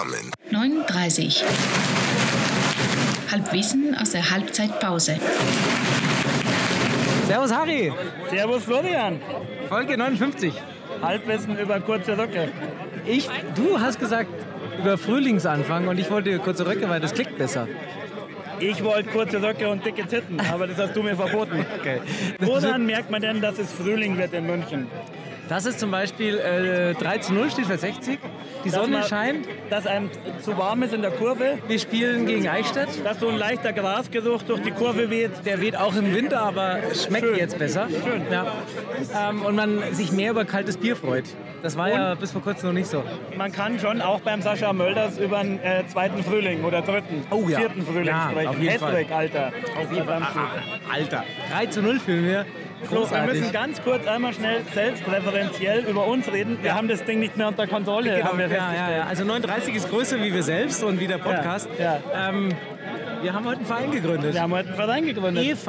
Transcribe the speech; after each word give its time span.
zusammen. 0.00 0.30
39. 0.50 1.44
Halbwissen 3.30 3.94
aus 3.94 4.10
der 4.10 4.30
Halbzeitpause. 4.30 5.16
Servus 7.26 7.52
Harry, 7.52 7.92
Servus 8.30 8.64
Florian. 8.64 9.20
Folge 9.68 9.96
59. 9.96 10.52
Halbwissen 11.02 11.58
über 11.58 11.80
kurze 11.80 12.18
Röcke. 12.18 12.48
Ich, 13.06 13.28
du 13.54 13.80
hast 13.80 14.00
gesagt 14.00 14.30
über 14.78 14.98
Frühlingsanfang 14.98 15.86
und 15.86 15.98
ich 15.98 16.10
wollte 16.10 16.38
kurze 16.38 16.66
Röcke, 16.66 16.88
weil 16.88 17.00
das 17.00 17.12
klickt 17.12 17.38
besser. 17.38 17.68
Ich 18.58 18.82
wollte 18.82 19.08
kurze 19.10 19.40
Röcke 19.40 19.68
und 19.68 19.84
dicke 19.86 20.06
Titten, 20.06 20.40
aber 20.52 20.66
das 20.66 20.76
hast 20.78 20.96
du 20.96 21.02
mir 21.02 21.16
verboten. 21.16 21.64
Okay. 21.80 22.00
Woran 22.40 22.84
merkt 22.84 23.10
man 23.10 23.22
denn, 23.22 23.40
dass 23.40 23.58
es 23.58 23.72
Frühling 23.72 24.18
wird 24.18 24.34
in 24.34 24.46
München? 24.46 24.86
Das 25.50 25.66
ist 25.66 25.80
zum 25.80 25.90
Beispiel 25.90 26.38
äh, 26.38 26.94
3 26.94 27.18
zu 27.18 27.34
0 27.34 27.50
steht 27.50 27.66
für 27.66 27.76
60. 27.76 28.20
Die 28.64 28.70
Sonne 28.70 28.98
man- 28.98 29.02
scheint. 29.08 29.48
Dass 29.68 29.84
einem 29.86 30.08
zu 30.42 30.56
warm 30.56 30.82
ist 30.84 30.94
in 30.94 31.02
der 31.02 31.10
Kurve, 31.10 31.58
Wir 31.66 31.78
spielen 31.80 32.24
gegen 32.26 32.48
Eichstätt. 32.48 32.88
dass 33.04 33.18
so 33.18 33.28
ein 33.28 33.36
leichter 33.36 33.72
Grasgeruch 33.72 34.42
durch 34.44 34.62
die 34.62 34.70
Kurve 34.70 35.10
weht. 35.10 35.32
Der 35.44 35.60
weht 35.60 35.76
auch 35.76 35.94
im 35.96 36.14
Winter, 36.14 36.40
aber 36.42 36.78
schmeckt 36.94 37.26
Schön. 37.26 37.36
jetzt 37.36 37.58
besser. 37.58 37.88
Schön. 37.88 38.22
Ja. 38.30 38.46
Ähm, 39.28 39.42
und 39.42 39.56
man 39.56 39.82
sich 39.92 40.12
mehr 40.12 40.30
über 40.30 40.44
kaltes 40.44 40.76
Bier 40.76 40.94
freut. 40.94 41.24
Das 41.62 41.76
war 41.76 41.88
ja 41.90 42.14
bis 42.14 42.30
vor 42.30 42.42
kurzem 42.42 42.68
noch 42.68 42.74
nicht 42.74 42.88
so. 42.88 43.02
Man 43.36 43.50
kann 43.50 43.78
schon 43.80 44.00
auch 44.02 44.20
beim 44.20 44.42
Sascha 44.42 44.72
Mölders 44.72 45.18
über 45.18 45.38
einen 45.38 45.58
äh, 45.64 45.82
zweiten 45.88 46.22
Frühling 46.22 46.62
oder 46.64 46.80
dritten, 46.80 47.24
Oh 47.30 47.48
ja. 47.48 47.58
vierten 47.58 47.82
Frühling 47.84 48.06
Ja, 48.06 48.28
sprechen. 48.30 48.48
auf 48.48 48.58
jeden 48.60 48.78
Fall. 48.78 48.92
Hattrick, 48.92 49.10
Alter. 49.12 49.52
Auf 49.82 49.92
jeden 49.92 50.06
Fall. 50.06 50.22
Alter. 50.92 51.24
3 51.52 51.66
zu 51.66 51.82
0 51.82 51.98
fühlen 51.98 52.24
wir. 52.24 52.46
Flo, 52.84 53.10
wir 53.10 53.22
müssen 53.22 53.52
ganz 53.52 53.82
kurz 53.82 54.06
einmal 54.06 54.32
schnell 54.32 54.62
selbstreferenziell 54.72 55.84
über 55.84 56.06
uns 56.06 56.30
reden. 56.32 56.58
Wir 56.62 56.74
haben 56.74 56.88
das 56.88 57.04
Ding 57.04 57.20
nicht 57.20 57.36
mehr 57.36 57.48
unter 57.48 57.66
Kontrolle, 57.66 58.16
Genau, 58.16 58.28
haben 58.30 58.38
wir 58.38 58.48
ja, 58.48 58.72
ja, 58.74 58.90
ja. 58.96 59.04
Also 59.04 59.24
39 59.24 59.74
ist 59.74 59.88
größer 59.90 60.20
wie 60.22 60.32
wir 60.32 60.42
selbst 60.42 60.82
und 60.82 60.98
wie 61.00 61.06
der 61.06 61.18
Podcast. 61.18 61.68
Ja, 61.78 61.98
Ähm, 62.14 62.54
wir 63.22 63.34
haben 63.34 63.44
heute 63.44 63.58
einen 63.58 63.66
Verein 63.66 63.90
gegründet. 63.90 64.34
Wir 64.34 64.42
haben 64.42 64.52
heute 64.52 64.68
einen 64.68 64.76
Verein 64.76 65.06
gegründet. 65.06 65.44
EV 65.44 65.66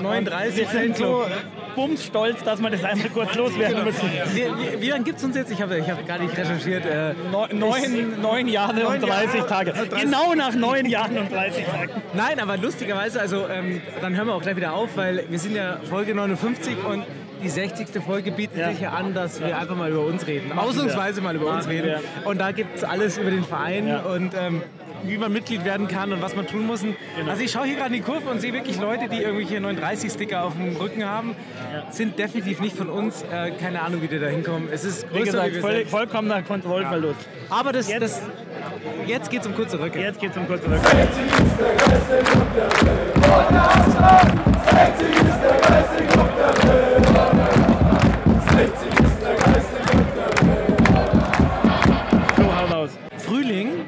39 0.00 0.58
wir 0.60 0.66
sind 0.68 0.96
so 0.96 1.22
Fanclub. 1.22 1.30
Bumsstolz, 1.74 2.42
dass 2.44 2.60
wir 2.60 2.70
das 2.70 2.84
einmal 2.84 3.08
kurz 3.10 3.34
loswerden 3.34 3.84
müssen. 3.84 4.10
Wie, 4.34 4.40
wie, 4.44 4.80
wie 4.82 4.88
lange 4.88 5.04
gibt 5.04 5.18
es 5.18 5.24
uns 5.24 5.36
jetzt? 5.36 5.50
Ich 5.50 5.60
habe 5.60 5.78
ich 5.78 5.90
hab 5.90 6.06
gar 6.06 6.18
nicht 6.18 6.36
recherchiert. 6.36 6.84
Äh, 6.86 7.14
Neun, 7.54 8.20
neun, 8.20 8.48
Jahre 8.48 8.74
Neun 8.74 9.02
und 9.02 9.08
30 9.08 9.34
Jahre 9.34 9.46
Tage. 9.48 9.72
und 9.72 9.92
30 9.92 10.00
Genau 10.04 10.34
nach 10.34 10.54
neun 10.54 10.86
Jahren 10.86 11.18
und 11.18 11.32
30 11.32 11.64
Tagen. 11.64 11.90
nein, 12.14 12.40
aber 12.40 12.56
lustigerweise, 12.56 13.20
also 13.20 13.46
ähm, 13.48 13.80
dann 14.00 14.16
hören 14.16 14.26
wir 14.26 14.34
auch 14.34 14.42
gleich 14.42 14.56
wieder 14.56 14.74
auf, 14.74 14.96
weil 14.96 15.24
wir 15.28 15.38
sind 15.38 15.54
ja 15.56 15.78
Folge 15.88 16.14
59 16.14 16.76
und 16.84 17.04
die 17.42 17.48
60. 17.48 17.88
Folge 18.04 18.30
bietet 18.32 18.58
Ja. 18.58 18.70
sich 18.70 18.80
ja 18.80 18.90
an, 18.90 19.14
dass 19.14 19.40
wir 19.40 19.56
einfach 19.58 19.76
mal 19.76 19.90
über 19.90 20.04
uns 20.04 20.26
reden. 20.26 20.52
Ausnahmsweise 20.56 21.20
mal 21.20 21.34
über 21.36 21.46
uns 21.46 21.66
Machen 21.66 21.70
reden. 21.70 21.86
wir. 22.22 22.26
Und 22.26 22.40
da 22.40 22.52
gibt 22.52 22.76
es 22.76 22.84
alles 22.84 23.18
über 23.18 23.30
den 23.30 23.44
Verein 23.44 23.88
Ja. 23.88 24.00
und 24.00 24.32
ähm, 24.34 24.62
wie 25.04 25.18
man 25.18 25.32
Mitglied 25.32 25.64
werden 25.64 25.88
kann 25.88 26.12
und 26.12 26.22
was 26.22 26.36
man 26.36 26.46
tun 26.46 26.64
muss. 26.66 26.82
Genau. 26.82 26.94
Also 27.28 27.42
ich 27.42 27.50
schaue 27.50 27.64
hier 27.66 27.74
gerade 27.74 27.88
in 27.88 27.94
die 27.94 28.08
Kurve 28.08 28.30
und 28.30 28.40
sehe 28.40 28.52
wirklich 28.52 28.78
Leute, 28.80 29.08
die 29.08 29.20
irgendwelche 29.22 29.56
39-Sticker 29.58 30.44
auf 30.44 30.52
dem 30.54 30.76
Rücken 30.76 31.04
haben. 31.04 31.34
Sind 31.90 32.18
definitiv 32.20 32.60
nicht 32.60 32.76
von 32.76 32.88
uns. 32.88 33.22
Äh, 33.24 33.50
keine 33.60 33.82
Ahnung, 33.82 34.00
wie 34.00 34.06
die 34.06 34.20
da 34.20 34.28
hinkommen. 34.28 34.68
Es 34.70 34.84
ist 34.84 35.08
größer 35.10 35.20
Wie 35.20 35.24
gesagt, 35.24 35.56
völlig, 35.56 35.62
selbst. 35.78 35.90
vollkommener 35.90 36.42
Kontrollverlust. 36.42 37.18
Aber 37.50 37.72
das, 37.72 37.88
Jetzt- 37.88 38.00
das, 38.02 38.22
jetzt 39.06 39.28
geht 39.30 39.40
es 39.40 39.46
um 39.48 39.54
kurze 39.56 39.80
Röcke. 39.80 39.98
Jetzt 40.00 40.20
geht's 40.20 40.36
um 40.36 40.46
kurze 40.46 40.66
Rücken. 40.70 40.80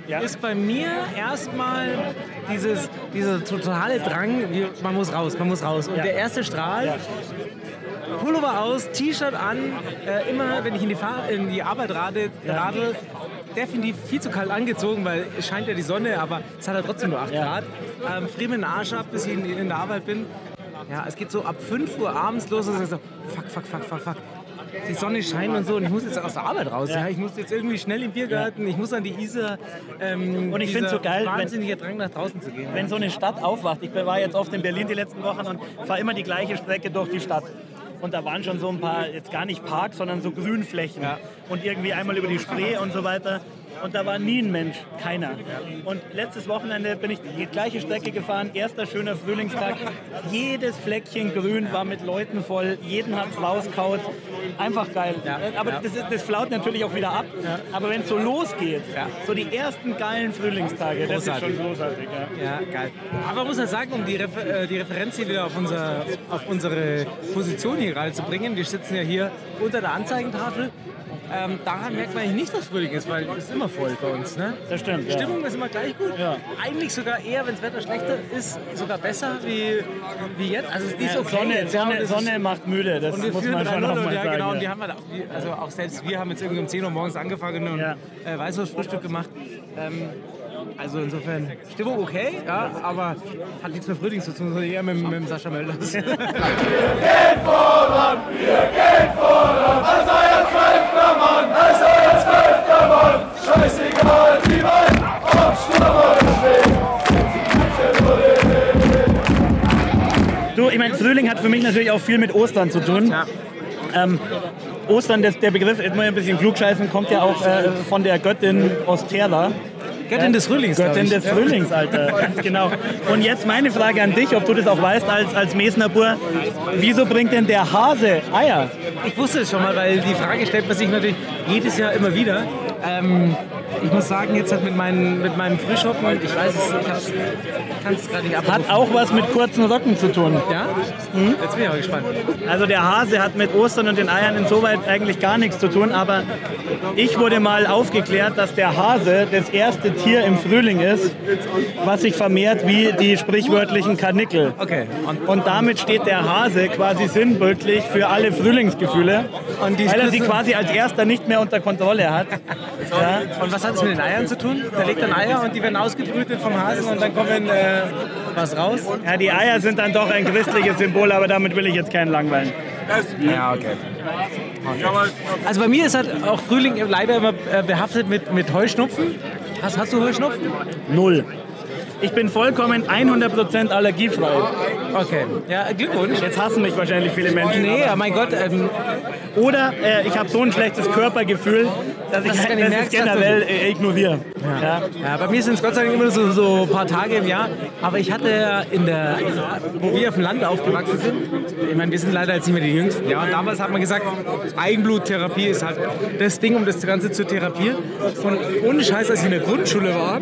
Ja. 0.06 0.21
ist 0.21 0.41
bei 0.41 0.55
mir 0.55 0.89
erstmal 1.17 1.89
dieses, 2.50 2.89
dieser 3.12 3.45
totale 3.45 3.99
Drang, 3.99 4.45
man 4.83 4.95
muss 4.95 5.12
raus, 5.12 5.39
man 5.39 5.49
muss 5.49 5.62
raus. 5.62 5.89
Und 5.89 5.97
Ja. 5.97 6.03
der 6.03 6.15
erste 6.15 6.45
Strahl, 6.45 6.87
Ja. 6.87 6.97
Pullover 8.22 8.61
aus, 8.61 8.91
T-Shirt 8.93 9.34
an, 9.34 9.59
äh, 10.06 10.31
immer 10.31 10.62
wenn 10.62 10.75
ich 10.75 10.83
in 10.83 10.89
die, 10.91 10.95
Fahr 10.95 11.28
in 11.28 11.51
die 11.51 11.62
Arbeit 11.62 11.91
rade, 11.95 12.31
radel, 12.47 12.95
definitiv 13.56 13.97
viel 14.06 14.21
zu 14.21 14.31
kalt 14.31 14.51
angezogen, 14.51 15.05
weil 15.05 15.27
es 15.39 15.49
scheint 15.49 15.66
ja 15.66 15.75
die 15.75 15.83
Sonne, 15.83 16.21
aber 16.21 16.43
es 16.59 16.69
hat 16.69 16.75
ja 16.77 16.83
trotzdem 16.83 17.11
nur 17.11 17.21
8 17.21 17.33
Ja. 17.33 17.43
Grad. 17.45 17.65
Ähm, 18.16 18.28
friere 18.28 18.51
mir 18.51 18.56
den 18.59 18.65
Arsch 18.65 18.93
ab, 18.93 19.06
bis 19.11 19.27
ich 19.27 19.33
in, 19.33 19.59
in 19.59 19.69
der 19.69 19.78
Arbeit 19.78 20.05
bin. 20.06 20.27
Ja, 20.91 21.05
es 21.06 21.17
geht 21.17 21.31
so 21.31 21.45
ab 21.45 21.56
5 21.61 21.99
Uhr 21.99 22.11
abends 22.15 22.49
los 22.50 22.69
und 22.69 22.77
so, 22.87 22.99
fuck, 23.28 23.45
fuck, 23.49 23.65
fuck, 23.67 23.84
fuck, 23.84 24.00
fuck. 24.00 24.17
Die 24.89 24.95
Sonne 24.95 25.22
scheint 25.22 25.55
und 25.55 25.67
so 25.67 25.77
und 25.77 25.84
ich 25.84 25.89
muss 25.89 26.05
jetzt 26.05 26.19
aus 26.19 26.33
der 26.34 26.43
Arbeit 26.45 26.71
raus. 26.71 26.91
Ja. 26.91 27.03
Ja. 27.03 27.09
Ich 27.09 27.17
muss 27.17 27.37
jetzt 27.37 27.53
irgendwie 27.53 27.78
schnell 27.78 28.03
im 28.03 28.11
Biergarten, 28.11 28.67
ich 28.67 28.77
muss 28.77 28.93
an 28.93 29.05
die 29.05 29.15
Isar. 29.22 29.56
Ähm, 30.00 30.53
Und 30.53 30.61
ich 30.61 30.69
dieser 30.69 30.81
find's 30.81 30.91
so 30.93 31.00
geil, 31.00 31.25
wenn- 31.27 31.33
Wahnsinniger 31.43 31.77
Drang 31.77 31.97
nach 31.97 32.11
draußen 32.11 32.43
zu 32.43 32.50
gehen. 32.50 32.69
Wenn 32.75 32.89
so 32.89 32.97
eine 32.97 33.11
Stadt 33.11 33.41
aufwacht, 33.43 33.78
ich 33.83 33.95
war 33.95 34.19
jetzt 34.19 34.34
oft 34.34 34.53
in 34.53 34.62
Berlin 34.62 34.89
die 34.89 34.95
letzten 34.95 35.22
Wochen 35.22 35.47
und 35.47 35.61
fahre 35.87 36.00
immer 36.00 36.12
die 36.12 36.25
gleiche 36.25 36.56
Strecke 36.56 36.91
durch 36.91 37.09
die 37.09 37.21
Stadt. 37.21 37.45
Und 38.01 38.12
da 38.12 38.25
waren 38.25 38.43
schon 38.43 38.59
so 38.59 38.69
ein 38.69 38.81
paar, 38.81 39.09
jetzt 39.09 39.31
gar 39.31 39.47
nicht 39.47 39.65
Parks, 39.65 39.97
sondern 39.99 40.21
so 40.22 40.31
Grünflächen. 40.33 41.03
Ja. 41.03 41.19
Und 41.49 41.65
irgendwie 41.65 41.93
einmal 41.95 42.19
über 42.19 42.27
die 42.28 42.39
Spree 42.41 42.77
und 42.77 42.93
so 42.93 43.05
weiter. 43.05 43.41
Und 43.83 43.95
da 43.95 44.07
war 44.07 44.19
nie 44.19 44.41
ein 44.41 44.51
Mensch, 44.51 44.77
keiner. 45.03 45.31
Und 45.85 46.01
letztes 46.12 46.49
Wochenende 46.49 46.97
bin 46.97 47.11
ich 47.11 47.19
die 47.37 47.47
gleiche 47.47 47.81
Strecke 47.81 48.11
gefahren, 48.12 48.51
erster 48.55 48.87
schöner 48.87 49.17
Frühlingstag. 49.17 49.77
Jedes 50.31 50.77
Fleckchen 50.77 51.35
grün 51.35 51.73
war 51.73 51.84
mit 51.84 52.05
Leuten 52.05 52.43
voll, 52.43 52.79
jeden 52.83 53.17
hat's 53.17 53.41
rauskaut. 53.41 54.01
Einfach 54.59 54.93
geil. 54.93 55.15
Ja. 55.25 55.39
Aber 55.57 55.73
Ja. 55.73 55.81
Das, 55.83 55.93
das 56.11 56.23
flaut 56.23 56.51
natürlich 56.51 56.84
auch 56.84 56.95
wieder 56.95 57.11
ab. 57.11 57.27
Aber 57.73 57.91
wenn 57.91 58.03
es 58.03 58.09
so 58.09 58.19
losgeht, 58.19 58.83
Ja. 58.95 59.09
so 59.27 59.34
die 59.34 59.55
ersten 59.55 59.97
geilen 59.97 60.33
Frühlingstage, 60.33 61.07
das 61.07 61.27
ist 61.27 61.41
schon 61.41 61.57
großartig. 61.59 62.09
Ja. 62.39 62.45
Ja, 62.45 62.61
geil. 62.73 62.91
Aber 63.29 63.39
man 63.39 63.47
muss 63.49 63.59
ja 63.59 63.67
sagen, 63.67 63.93
um 63.93 64.05
die, 64.05 64.17
Refer 64.17 64.63
äh, 64.63 64.67
die 64.67 64.79
Referenz 64.79 65.17
hier 65.17 65.29
wieder 65.29 65.47
auf, 65.47 65.57
unser, 65.57 66.05
auf 66.31 66.47
unsere 66.49 67.07
Position 67.33 67.79
hier 67.79 67.93
gerade 67.93 68.13
zu 68.13 68.23
bringen, 68.23 68.57
wir 68.57 68.65
sitzen 68.65 68.95
ja 68.97 69.03
hier 69.03 69.31
unter 69.61 69.81
der 69.81 69.93
Anzeigentafel. 69.93 70.71
Ähm, 71.33 71.59
daran 71.65 71.95
merkt 71.95 72.15
man 72.15 72.23
eigentlich 72.25 72.37
nicht, 72.43 72.55
dass 72.55 72.67
Frühling 72.67 72.93
ist, 72.93 73.09
weil 73.09 73.27
es 73.37 73.45
ist 73.45 73.53
immer 73.53 73.69
voll 73.69 73.97
bei 74.01 74.09
uns. 74.09 74.37
Ne? 74.37 74.53
Das 74.69 74.81
stimmt, 74.81 75.05
Die 75.07 75.12
ja. 75.12 75.19
Stimmung 75.19 75.45
ist 75.45 75.55
immer 75.55 75.69
gleich 75.69 75.97
gut. 75.99 76.19
Ja. 76.19 76.37
Eigentlich 76.62 76.93
sogar 76.93 77.19
eher, 77.19 77.47
wenn 77.47 77.55
das 77.55 77.62
Wetter 77.62 77.81
schlechter 77.81 78.17
ist, 78.37 78.59
sogar 78.75 78.99
besser 78.99 79.39
wie, 79.45 79.83
wie 80.39 80.49
jetzt. 80.53 80.71
Also 80.73 80.87
die 80.97 81.05
ist 81.05 81.15
Ja, 81.15 81.21
okay. 81.21 81.37
Sonne, 81.37 81.55
jetzt, 81.55 81.75
ja, 81.75 81.81
Sonne, 81.83 81.97
ist- 81.99 82.09
Sonne 82.11 82.39
macht 82.39 82.67
müde, 82.67 83.01
das 83.01 83.15
Und 83.15 83.25
wir 83.25 83.33
muss 83.33 83.45
man 83.45 83.65
schon 83.67 83.75
3-0 83.75 83.81
noch 83.81 83.97
und 83.97 84.05
mal 84.05 84.15
ja, 84.15 84.23
sagen. 84.23 84.33
genau. 84.37 84.51
Und 84.53 84.59
die 84.61 84.65
ja. 84.65 84.71
haben 84.71 84.81
halt, 84.83 84.93
auch- 84.93 85.34
also 85.34 85.53
auch 85.53 85.71
selbst 85.71 86.09
wir 86.09 86.19
haben 86.19 86.31
jetzt 86.31 86.43
irgendwie 86.43 86.61
um 86.61 86.69
10 86.69 86.84
Uhr 86.84 86.91
morgens 86.91 87.17
angefangen 87.17 87.67
und 87.69 87.79
Ja. 87.79 87.97
äh, 88.25 88.39
Weißwurstfrühstück 88.39 89.03
gemacht. 89.03 89.31
Ähm, 89.79 90.11
also 90.77 90.99
insofern 90.99 91.51
Stimmung 91.73 91.99
okay, 91.99 92.41
ja, 92.47 92.71
aber 92.83 93.17
hat 93.63 93.73
nichts 93.73 93.87
mit 93.87 93.99
Frühling 93.99 94.21
zu 94.21 94.33
tun, 94.35 94.49
sondern 94.49 94.65
eher 94.65 94.83
mit, 94.83 94.97
mit 94.97 95.13
dem 95.13 95.27
Sascha 95.27 95.51
Mölders. 95.51 95.97
Du, 110.57 110.69
ich 110.71 110.79
meine, 110.79 110.95
Frühling 110.95 111.29
hat 111.29 111.41
für 111.41 111.49
mich 111.49 111.63
natürlich 111.63 111.91
auch 111.91 112.01
viel 112.01 112.19
mit 112.19 112.33
Ostern 112.33 112.71
zu 112.71 112.81
tun. 112.81 113.13
Ähm, 113.93 114.21
Ostern, 114.89 115.23
das, 115.23 115.39
der 115.39 115.51
Begriff, 115.51 115.81
jetzt 115.81 115.97
mal 115.97 116.07
ein 116.07 116.15
bisschen 116.15 116.39
klugscheißen, 116.39 116.91
kommt 116.91 117.11
ja 117.11 117.23
auch 117.23 117.45
äh, 117.45 117.71
von 117.89 118.05
der 118.05 118.19
Göttin 118.19 118.71
Ostera. 118.87 119.51
Göttin 120.09 120.32
des 120.32 120.47
Frühlings. 120.47 120.76
Göttin 120.76 121.09
des 121.09 121.26
Frühlings, 121.26 121.72
Alter. 121.72 122.12
Ganz 122.12 122.36
genau. 122.42 122.71
Und 123.12 123.22
jetzt 123.22 123.47
meine 123.47 123.71
Frage 123.71 124.03
an 124.03 124.15
dich, 124.15 124.34
ob 124.36 124.45
du 124.45 124.54
das 124.54 124.66
auch 124.66 124.80
weißt 124.80 125.09
als, 125.09 125.34
als 125.34 125.54
Mesner 125.54 125.89
Bur. 125.89 126.16
Wieso 126.77 127.06
bringt 127.06 127.33
denn 127.33 127.47
der 127.47 127.72
Hase 127.72 128.22
Eier? 128.33 128.71
Ich 129.06 129.16
wusste 129.16 129.41
es 129.41 129.51
schon 129.51 129.62
mal, 129.62 129.74
weil 129.74 129.98
die 129.98 130.15
Frage 130.15 130.47
stellt 130.47 130.68
man 130.68 130.77
sich 130.77 130.89
natürlich 130.89 131.16
jedes 131.48 131.78
Jahr 131.78 131.92
immer 131.92 132.15
wieder. 132.15 132.45
Ähm, 132.86 133.36
ich 133.82 133.92
muss 133.92 134.09
sagen, 134.09 134.34
jetzt 134.34 134.53
halt 134.53 134.65
mit, 134.65 134.76
meinen, 134.76 135.21
mit 135.22 135.36
meinem 135.36 135.59
Frühschoppen, 135.59 136.21
ich 136.22 136.34
weiß 136.34 136.53
es, 136.54 137.09
ich 137.09 137.84
kann 137.84 137.94
es 137.94 138.09
gerade 138.10 138.26
nicht 138.26 138.36
Hat 138.36 138.48
abrufen. 138.48 138.71
auch 138.71 138.94
was 138.94 139.12
mit 139.12 139.30
kurzen 139.32 139.65
Röcken 139.65 139.97
zu 139.97 140.10
tun. 140.12 140.41
Ja? 140.50 140.66
Jetzt 141.42 141.54
bin 141.54 141.65
ich 141.65 141.68
auch 141.68 141.76
gespannt. 141.76 142.06
Also 142.48 142.66
der 142.66 142.82
Hase 142.82 143.22
hat 143.22 143.36
mit 143.36 143.54
Ostern 143.54 143.88
und 143.88 143.98
den 143.98 144.09
Eiern 144.09 144.36
insoweit 144.36 144.80
eigentlich 144.88 145.18
gar 145.21 145.38
nichts 145.38 145.59
zu 145.59 145.68
tun, 145.68 145.92
aber 145.92 146.22
ich 146.97 147.18
wurde 147.18 147.41
mal 147.41 147.66
aufgeklärt, 147.66 148.38
dass 148.38 148.54
der 148.54 148.76
Hase 148.76 149.26
das 149.30 149.48
erste 149.50 149.92
Tier 149.94 150.24
im 150.24 150.38
Frühling 150.38 150.80
ist, 150.80 151.15
was 151.84 152.03
sich 152.03 152.15
vermehrt 152.15 152.66
wie 152.66 152.92
die 152.92 153.16
sprichwörtlichen 153.16 153.97
Karnickel. 153.97 154.54
Okay. 154.59 154.86
Und, 155.06 155.28
Und 155.28 155.47
damit 155.47 155.78
steht 155.78 156.06
der 156.06 156.24
Hase 156.28 156.68
quasi 156.68 157.09
sinnbildlich 157.09 157.84
für 157.84 158.09
alle 158.09 158.32
Frühlingsgefühle, 158.32 159.24
weil 159.60 160.00
er 160.00 160.09
sie 160.10 160.21
quasi 160.21 160.54
als 160.54 160.71
erster 160.71 161.04
nicht 161.04 161.28
mehr 161.28 161.41
unter 161.41 161.60
Kontrolle 161.60 162.10
hat. 162.10 162.26
Ja. 162.91 163.22
und 163.42 163.53
was 163.53 163.64
hat 163.65 163.75
es 163.75 163.83
mit 163.83 163.93
den 163.93 164.01
Eiern 164.01 164.27
zu 164.27 164.37
tun? 164.37 164.63
Der 164.77 164.87
legt 164.87 165.03
dann 165.03 165.13
Eier 165.13 165.43
und 165.43 165.55
die 165.55 165.63
werden 165.63 165.77
ausgebrütet 165.77 166.41
vom 166.41 166.55
Hasen 166.61 166.87
und 166.87 167.01
dann 167.01 167.15
kommen 167.15 167.49
äh, 167.49 167.83
was 168.34 168.57
raus? 168.57 168.81
ja, 169.05 169.16
die 169.16 169.31
Eier 169.31 169.61
sind 169.61 169.78
dann 169.78 169.93
doch 169.93 170.11
ein 170.11 170.25
christliches 170.25 170.78
Symbol, 170.78 171.11
aber 171.13 171.28
damit 171.28 171.57
will 171.57 171.66
ich 171.66 171.75
jetzt 171.75 171.93
keinen 171.93 172.11
langweilen. 172.11 172.53
Ja, 173.21 173.53
okay. 173.55 173.77
Also 175.47 175.61
bei 175.61 175.69
mir 175.69 175.87
ist 175.87 175.95
halt 175.95 176.25
auch 176.25 176.41
Frühling 176.41 176.77
leider 176.89 177.16
immer 177.16 177.33
äh, 177.53 177.63
behaftet 177.63 178.09
mit, 178.09 178.33
mit 178.33 178.53
Heuschnupfen. 178.53 179.15
Hast, 179.63 179.78
hast 179.78 179.93
du 179.93 180.01
Heuschnupfen? 180.01 180.53
Null. 180.89 181.25
Ich 182.01 182.13
bin 182.13 182.28
vollkommen 182.28 182.84
100% 182.84 183.69
allergiefrei. 183.69 184.28
Okay. 184.95 185.25
Ja, 185.49 185.73
Glückwunsch. 185.77 186.21
Jetzt 186.21 186.41
hassen 186.41 186.63
mich 186.63 186.77
wahrscheinlich 186.77 187.13
viele 187.13 187.33
Menschen. 187.33 187.63
Nee, 187.63 187.81
ja, 187.81 187.97
mein 187.97 188.13
Gott. 188.13 188.29
Ähm, 188.33 188.69
Oder 189.37 189.73
äh, 189.83 190.07
ich 190.07 190.17
habe 190.17 190.29
so 190.29 190.43
ein 190.43 190.53
schlechtes 190.53 190.91
Körpergefühl, 190.91 191.69
dass 192.13 192.25
ich 192.25 192.33
gar 192.33 192.55
nicht 192.55 192.63
das 192.63 192.69
merkst, 192.71 192.91
generell 192.93 193.43
äh, 193.43 193.71
ignoriere. 193.71 194.21
Ja. 194.63 194.83
ja, 195.03 195.17
bei 195.17 195.29
mir 195.29 195.43
sind 195.43 195.55
es 195.55 195.63
Gott 195.63 195.75
sei 195.75 195.85
Dank 195.85 195.95
immer 195.95 196.11
so, 196.11 196.31
so 196.31 196.63
ein 196.63 196.69
paar 196.69 196.87
Tage 196.87 197.17
im 197.17 197.27
Jahr. 197.27 197.49
Aber 197.83 197.99
ich 197.99 198.13
hatte 198.13 198.31
ja 198.31 198.61
in 198.61 198.87
der, 198.87 199.19
wo 199.81 199.95
wir 199.95 200.09
auf 200.09 200.15
dem 200.15 200.23
Land 200.23 200.45
aufgewachsen 200.45 200.99
sind, 200.99 201.15
ich 201.71 201.77
meine, 201.77 201.91
wir 201.91 201.99
sind 201.99 202.13
leider 202.13 202.35
jetzt 202.35 202.47
nicht 202.47 202.55
mehr 202.55 202.65
die 202.65 202.75
Jüngsten. 202.75 203.09
Ja, 203.09 203.23
und 203.23 203.33
damals 203.33 203.61
hat 203.61 203.71
man 203.71 203.81
gesagt, 203.81 204.05
Eigenbluttherapie 204.57 205.47
ist 205.47 205.65
halt 205.65 205.79
das 206.19 206.39
Ding, 206.39 206.55
um 206.55 206.65
das 206.65 206.81
Ganze 206.87 207.11
zu 207.11 207.25
therapieren. 207.25 207.79
Und 208.23 208.39
ohne 208.69 208.85
Scheiß, 208.85 209.11
als 209.11 209.21
ich 209.21 209.25
in 209.27 209.33
der 209.33 209.41
Grundschule 209.41 209.95
war, 209.95 210.21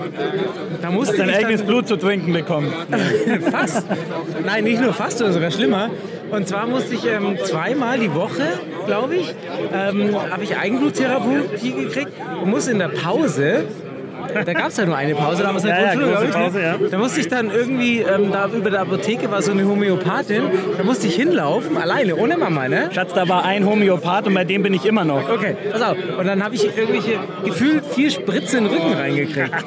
da 0.81 0.91
musste 0.91 1.19
Dein 1.19 1.29
ich 1.29 1.37
eigenes 1.37 1.61
dann, 1.61 1.67
Blut 1.67 1.89
zu 1.89 1.97
trinken 1.97 2.33
bekommen. 2.33 2.73
fast. 3.51 3.87
Nein, 4.45 4.62
nicht 4.63 4.81
nur 4.81 4.93
fast, 4.93 5.19
sondern 5.19 5.35
sogar 5.35 5.51
schlimmer. 5.51 5.91
Und 6.31 6.49
zwar 6.49 6.67
musste 6.67 6.95
ich 6.95 7.07
ähm, 7.07 7.37
zweimal 7.45 7.99
die 7.99 8.15
Woche, 8.15 8.59
glaube 8.87 9.17
ich, 9.17 9.35
ähm, 9.73 10.17
habe 10.31 10.45
ich 10.45 10.57
Eigenbluttherapie 10.57 11.73
gekriegt 11.73 12.13
und 12.43 12.51
musste 12.51 12.71
in 12.71 12.79
der 12.79 12.89
Pause 12.89 13.65
da 14.33 14.53
gab 14.53 14.69
es 14.69 14.77
ja 14.77 14.87
nur 14.87 14.97
eine 14.97 15.15
Pause, 15.15 15.43
damals 15.43 15.65
in 15.65 15.71
der 15.71 15.81
Ja, 15.81 15.87
ja, 15.87 15.95
Grundschule, 15.95 16.29
glaub 16.29 16.29
ich, 16.29 16.35
ne? 16.35 16.45
Pause, 16.45 16.63
ja. 16.63 16.89
Da 16.91 16.99
musste 16.99 17.21
ich 17.21 17.29
dann 17.29 17.51
irgendwie, 17.51 17.99
ähm, 17.99 18.33
da 18.33 18.49
über 18.49 18.71
der 18.71 18.81
Apotheke 18.81 19.31
war 19.31 19.43
so 19.43 19.53
eine 19.53 19.67
Homöopathin, 19.67 20.45
da 20.77 20.85
musste 20.85 21.07
ich 21.07 21.15
hinlaufen, 21.15 21.77
alleine, 21.77 22.17
ohne 22.17 22.37
Mama, 22.37 22.69
ne? 22.69 22.91
Schatz, 22.93 23.13
da 23.15 23.29
war 23.29 23.45
ein 23.45 23.67
Homöopath 23.67 24.27
und 24.27 24.35
bei 24.35 24.45
dem 24.45 24.63
bin 24.63 24.75
ich 24.75 24.87
immer 24.87 25.05
noch. 25.05 25.29
Okay, 25.29 25.57
pass 25.71 25.83
auf. 25.83 25.97
Und 26.19 26.27
dann 26.27 26.43
habe 26.43 26.55
ich 26.55 26.65
irgendwelche, 26.77 27.19
gefühlt 27.45 27.85
vier 27.85 28.11
Spritzen 28.11 28.59
in 28.61 28.65
den 28.65 28.75
Rücken 28.75 28.95
reingekriegt. 28.95 29.65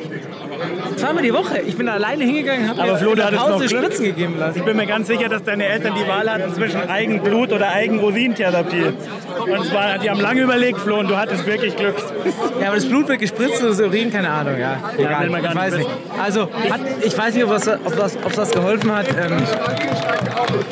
Zweimal 1.05 1.21
die 1.23 1.33
Woche. 1.33 1.59
Ich 1.59 1.77
bin 1.77 1.87
alleine 1.87 2.23
hingegangen, 2.23 2.67
habe 2.67 2.81
Aber 2.81 2.93
mir 2.93 2.97
Flo, 2.97 3.11
in 3.11 3.17
der 3.17 3.25
Pause. 3.25 3.69
Spritzen 3.69 4.05
gegeben 4.05 4.39
lassen. 4.39 4.57
Ich 4.57 4.65
bin 4.65 4.75
mir 4.75 4.87
ganz 4.87 5.07
sicher, 5.07 5.29
dass 5.29 5.43
deine 5.43 5.67
Eltern 5.67 5.93
die 5.93 6.07
Wahl 6.07 6.27
hatten 6.31 6.51
zwischen 6.55 6.89
Eigenblut 6.89 7.53
oder 7.53 7.69
Eigenurin-Therapie. 7.69 8.85
Und 9.39 9.65
zwar, 9.67 9.99
die 9.99 10.09
haben 10.09 10.19
lange 10.19 10.41
überlegt, 10.41 10.79
Flo, 10.79 10.97
und 10.99 11.09
du 11.09 11.15
hattest 11.15 11.45
wirklich 11.45 11.75
Glück. 11.75 11.95
Ja, 12.59 12.67
aber 12.67 12.77
das 12.77 12.87
Blut 12.87 13.07
wird 13.07 13.19
gespritzt 13.19 13.61
oder 13.61 13.69
das 13.69 13.81
Urin, 13.81 14.11
keine 14.11 14.31
Ahnung, 14.31 14.57
ja. 14.57 14.77
Egal, 14.97 15.29
gar 15.29 15.51
ich 15.51 15.55
weiß 15.55 15.77
nicht. 15.77 15.89
Also, 16.23 16.41
hat, 16.71 16.81
ich 17.03 17.15
weiß 17.15 17.35
nicht, 17.35 17.43
ob, 17.43 17.51
was, 17.51 17.67
ob, 17.67 17.95
das, 17.95 18.17
ob 18.23 18.33
das 18.33 18.51
geholfen 18.51 18.95
hat. 18.95 19.07
Ähm, 19.09 19.37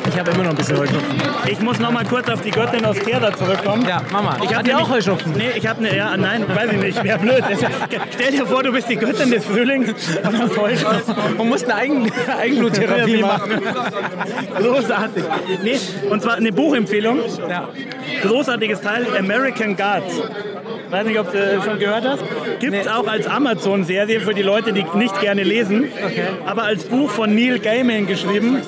ich 0.08 0.18
habe 0.18 0.30
immer 0.30 0.44
noch 0.44 0.50
ein 0.50 0.56
bisschen 0.56 0.78
Heuschnupfen. 0.78 1.14
Ich 1.46 1.60
muss 1.60 1.78
noch 1.78 1.90
mal 1.90 2.04
kurz 2.04 2.28
auf 2.28 2.40
die 2.40 2.50
Göttin 2.50 2.84
aus 2.84 2.98
Kerda 2.98 3.36
zurückkommen. 3.36 3.86
Ja, 3.88 4.00
Mama, 4.12 4.36
ich 4.42 4.48
hab 4.48 4.58
hatte 4.58 4.68
nämlich- 4.68 4.84
auch 4.84 4.90
Heuschnupfen. 4.90 5.32
Nee, 5.36 5.50
ich 5.56 5.66
habe 5.66 5.80
eine, 5.80 5.96
ja, 5.96 6.16
nein, 6.16 6.44
weiß 6.48 6.72
ich 6.72 6.78
nicht, 6.78 7.04
wäre 7.04 7.18
blöd. 7.18 7.42
Stell 8.14 8.32
dir 8.32 8.46
vor, 8.46 8.62
du 8.62 8.72
bist 8.72 8.88
die 8.88 8.96
Göttin 8.96 9.30
des 9.30 9.44
Frühlings 9.44 9.92
Heuschnupfen. 10.24 11.14
Man 11.36 11.48
muss 11.48 11.64
eine 11.64 11.74
Eigen, 11.74 12.12
Eigenbluttherapie 12.40 13.22
machen. 13.22 13.60
Großartig. 14.58 15.24
Nee, 15.62 15.78
und 16.10 16.22
zwar 16.22 16.36
eine 16.36 16.52
Buchempfehlung. 16.52 17.20
Ja. 17.48 17.68
Großartiges 18.22 18.80
Teil, 18.80 19.06
American 19.18 19.76
Gods. 19.76 20.22
Weiß 20.94 21.06
nicht, 21.06 21.18
ob 21.18 21.32
du 21.32 21.60
schon 21.64 21.80
gehört 21.80 22.04
hast. 22.04 22.22
Gibt 22.60 22.76
es 22.76 22.86
auch 22.86 23.08
als 23.08 23.26
Amazon-Serie 23.26 24.20
für 24.20 24.32
die 24.32 24.42
Leute, 24.42 24.72
die 24.72 24.84
nicht 24.94 25.20
gerne 25.20 25.42
lesen. 25.42 25.88
Aber 26.46 26.62
als 26.62 26.84
Buch 26.84 27.10
von 27.10 27.34
Neil 27.34 27.58
Gaiman 27.58 28.06
geschrieben. 28.06 28.62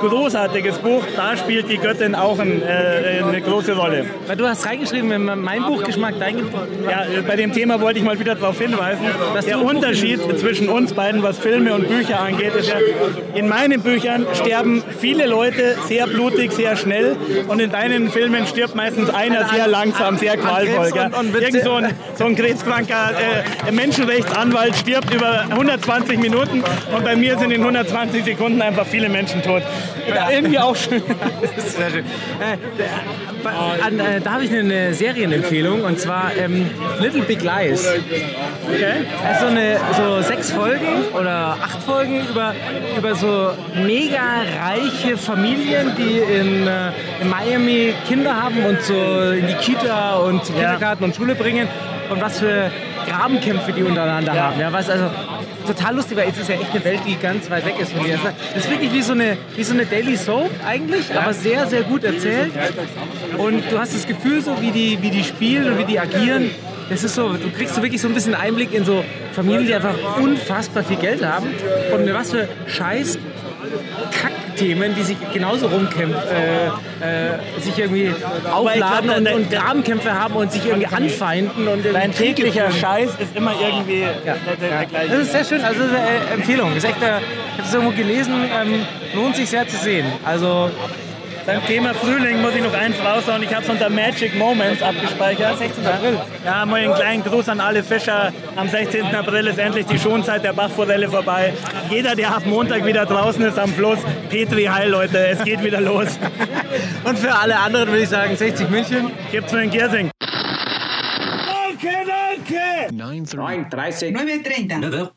Großartiges 0.00 0.78
Buch. 0.78 1.04
Da 1.14 1.36
spielt 1.36 1.70
die 1.70 1.78
Göttin 1.78 2.16
auch 2.16 2.40
ein, 2.40 2.62
äh, 2.62 3.22
eine 3.22 3.40
große 3.40 3.76
Rolle. 3.76 4.06
Weil 4.26 4.36
du 4.36 4.48
hast 4.48 4.66
reingeschrieben, 4.66 5.12
in 5.12 5.40
mein 5.40 5.62
Buchgeschmack, 5.62 6.14
dein 6.18 6.38
Ja, 6.38 7.04
äh, 7.04 7.22
bei 7.24 7.36
dem 7.36 7.52
Thema 7.52 7.80
wollte 7.80 8.00
ich 8.00 8.04
mal 8.04 8.18
wieder 8.18 8.34
darauf 8.34 8.58
hinweisen. 8.58 9.06
Dass 9.32 9.44
Der 9.46 9.62
Unterschied 9.62 10.20
zwischen 10.40 10.68
uns 10.68 10.92
beiden, 10.94 11.22
was 11.22 11.38
Filme 11.38 11.74
und 11.74 11.86
Bücher 11.86 12.18
angeht, 12.18 12.56
ist 12.56 12.70
ja, 12.70 12.76
in 13.34 13.48
meinen 13.48 13.82
Büchern 13.82 14.26
sterben 14.34 14.82
viele 14.98 15.26
Leute 15.26 15.76
sehr 15.86 16.08
blutig, 16.08 16.50
sehr 16.50 16.74
schnell 16.74 17.14
und 17.46 17.60
in 17.60 17.70
deinen 17.70 18.10
Filmen 18.10 18.48
stirbt 18.48 18.74
meistens 18.74 19.10
einer 19.10 19.48
sehr 19.48 19.68
langsam, 19.68 20.16
sehr 20.16 20.36
qualvoll. 20.36 20.90
Und- 20.92 21.14
und 21.14 21.34
Irgend 21.54 21.64
so 21.64 21.74
ein, 21.74 21.94
so 22.14 22.24
ein 22.24 22.36
krebskranker 22.36 23.10
äh, 23.66 23.72
Menschenrechtsanwalt 23.72 24.76
stirbt 24.76 25.12
über 25.12 25.40
120 25.50 26.18
Minuten 26.18 26.62
und 26.94 27.04
bei 27.04 27.16
mir 27.16 27.38
sind 27.38 27.50
in 27.50 27.60
120 27.60 28.24
Sekunden 28.24 28.62
einfach 28.62 28.86
viele 28.86 29.08
Menschen 29.08 29.42
tot. 29.42 29.62
Irgendwie 30.30 30.58
auch 30.58 30.76
schön. 30.76 31.02
Das 31.40 31.50
ist 31.64 31.76
sehr 31.76 31.90
schön. 31.90 32.04
Äh, 32.40 32.56
an, 33.84 33.98
äh, 33.98 34.20
da 34.20 34.32
habe 34.32 34.44
ich 34.44 34.52
eine 34.52 34.94
Serienempfehlung 34.94 35.82
und 35.84 35.98
zwar 35.98 36.32
ähm, 36.36 36.70
Little 37.00 37.22
Big 37.22 37.42
Lies. 37.42 37.86
Okay? 38.68 39.04
Also 39.26 39.46
eine, 39.46 39.78
so 39.96 40.22
sechs 40.22 40.50
Folgen 40.50 41.04
oder 41.18 41.56
acht 41.62 41.82
Folgen 41.82 42.26
über, 42.28 42.54
über 42.96 43.14
so 43.14 43.50
mega 43.74 44.42
reiche 44.64 45.16
Familien, 45.16 45.92
die 45.96 46.18
in, 46.18 46.66
äh, 46.66 46.92
in 47.20 47.28
Miami 47.28 47.94
Kinder 48.06 48.40
haben 48.42 48.64
und 48.64 48.82
so 48.82 48.94
in 48.94 49.46
die 49.46 49.54
Kita 49.54 50.16
und 50.16 50.44
zum 50.44 50.54
Kindergarten 50.54 51.04
und 51.04 51.16
Schule 51.16 51.34
bringen 51.42 51.68
und 52.10 52.20
was 52.20 52.38
für 52.38 52.70
Grabenkämpfe 53.08 53.72
die 53.72 53.82
untereinander 53.82 54.32
haben. 54.32 54.60
Ja, 54.60 54.72
was 54.72 54.88
also 54.88 55.06
total 55.66 55.96
lustig, 55.96 56.16
weil 56.16 56.28
es 56.28 56.38
ist 56.38 56.48
ja 56.48 56.54
echt 56.54 56.70
eine 56.70 56.84
Welt, 56.84 57.00
die 57.06 57.16
ganz 57.16 57.50
weit 57.50 57.66
weg 57.66 57.74
ist 57.80 57.92
von 57.92 58.04
dir. 58.04 58.18
Das 58.54 58.64
ist 58.64 58.70
wirklich 58.70 58.92
wie 58.92 59.02
so 59.02 59.12
eine, 59.12 59.36
wie 59.56 59.64
so 59.64 59.74
eine 59.74 59.86
Daily 59.86 60.16
Soap 60.16 60.50
eigentlich, 60.66 61.14
aber 61.14 61.32
sehr, 61.32 61.66
sehr 61.66 61.82
gut 61.82 62.04
erzählt. 62.04 62.52
Und 63.38 63.70
du 63.70 63.78
hast 63.78 63.94
das 63.94 64.06
Gefühl, 64.06 64.40
so 64.40 64.60
wie 64.60 64.70
die, 64.70 65.02
wie 65.02 65.10
die 65.10 65.24
spielen 65.24 65.72
und 65.72 65.78
wie 65.78 65.84
die 65.84 65.98
agieren, 65.98 66.50
das 66.90 67.04
ist 67.04 67.14
so, 67.14 67.32
du 67.32 67.50
kriegst 67.50 67.74
so 67.74 67.82
wirklich 67.82 68.00
so 68.00 68.08
ein 68.08 68.14
bisschen 68.14 68.34
Einblick 68.34 68.74
in 68.74 68.84
so 68.84 69.04
Familien, 69.32 69.66
die 69.66 69.74
einfach 69.74 69.94
unfassbar 70.20 70.84
viel 70.84 70.98
Geld 70.98 71.24
haben 71.24 71.46
und 71.94 72.14
was 72.14 72.30
für 72.32 72.48
Scheiß 72.66 73.18
Kackthemen, 74.56 74.94
die 74.94 75.02
sich 75.02 75.16
genauso 75.32 75.66
rumkämpfen, 75.66 76.14
äh, 77.02 77.34
äh, 77.36 77.60
sich 77.60 77.78
irgendwie 77.78 78.12
aufladen 78.50 79.06
glaub, 79.08 79.16
und, 79.18 79.24
der- 79.24 79.34
und 79.36 79.52
der- 79.52 79.60
Grabenkämpfe 79.60 80.12
haben 80.12 80.34
und 80.34 80.52
sich 80.52 80.66
irgendwie 80.66 80.86
anfeinden 80.86 81.68
und 81.68 81.78
irgendwie 81.84 81.92
Dein 81.92 82.12
täglicher. 82.14 82.70
Scheiß 82.70 83.10
ist 83.18 83.34
immer 83.36 83.52
irgendwie 83.60 84.04
der, 84.24 84.36
der, 84.36 84.56
der 84.70 84.86
gleiche. 84.86 85.08
Das 85.10 85.18
ist 85.22 85.32
sehr 85.32 85.44
schön, 85.44 85.60
also 85.64 85.82
eine 85.82 86.34
Empfehlung. 86.34 86.70
Das 86.74 86.84
ist 86.84 86.90
echt, 86.90 87.02
äh, 87.02 87.06
ich 87.06 87.58
habe 87.58 87.68
es 87.68 87.74
irgendwo 87.74 87.92
gelesen, 87.96 88.34
ähm, 88.54 88.86
lohnt 89.14 89.36
sich 89.36 89.48
sehr 89.48 89.66
zu 89.66 89.76
sehen. 89.76 90.06
Also 90.24 90.70
Beim 91.44 91.64
Thema 91.66 91.92
Frühling 91.94 92.40
muss 92.40 92.54
ich 92.54 92.62
noch 92.62 92.72
eins 92.72 92.96
raushauen. 93.04 93.42
Ich 93.42 93.52
habe 93.52 93.64
es 93.64 93.68
unter 93.68 93.88
Magic 93.88 94.36
Moments 94.36 94.80
abgespeichert. 94.80 95.58
16. 95.58 95.84
April. 95.86 96.18
Ja, 96.44 96.64
mal 96.64 96.80
einen 96.80 96.94
kleinen 96.94 97.24
Gruß 97.24 97.48
an 97.48 97.60
alle 97.60 97.82
Fischer. 97.82 98.32
Am 98.54 98.68
16. 98.68 99.06
April 99.14 99.48
ist 99.48 99.58
endlich 99.58 99.86
die 99.86 99.98
Schonzeit 99.98 100.44
der 100.44 100.52
Bachforelle 100.52 101.08
vorbei. 101.08 101.52
Jeder, 101.90 102.14
der 102.14 102.34
ab 102.36 102.46
Montag 102.46 102.86
wieder 102.86 103.06
draußen 103.06 103.42
ist 103.42 103.58
am 103.58 103.70
Fluss, 103.70 103.98
Petri 104.30 104.64
Heil, 104.64 104.90
Leute, 104.90 105.18
es 105.18 105.42
geht 105.42 105.62
wieder 105.64 105.80
los. 105.80 106.18
und 107.04 107.18
für 107.18 107.34
alle 107.34 107.58
anderen 107.58 107.88
würde 107.88 108.02
ich 108.02 108.08
sagen 108.08 108.36
60 108.36 108.70
München. 108.70 109.10
Gibt's 109.32 109.52
nur 109.52 109.62
in 109.62 109.70
Giersing. 109.70 110.10
9h30. 112.92 114.12
9h30. 114.12 114.12
9h30. 114.12 115.12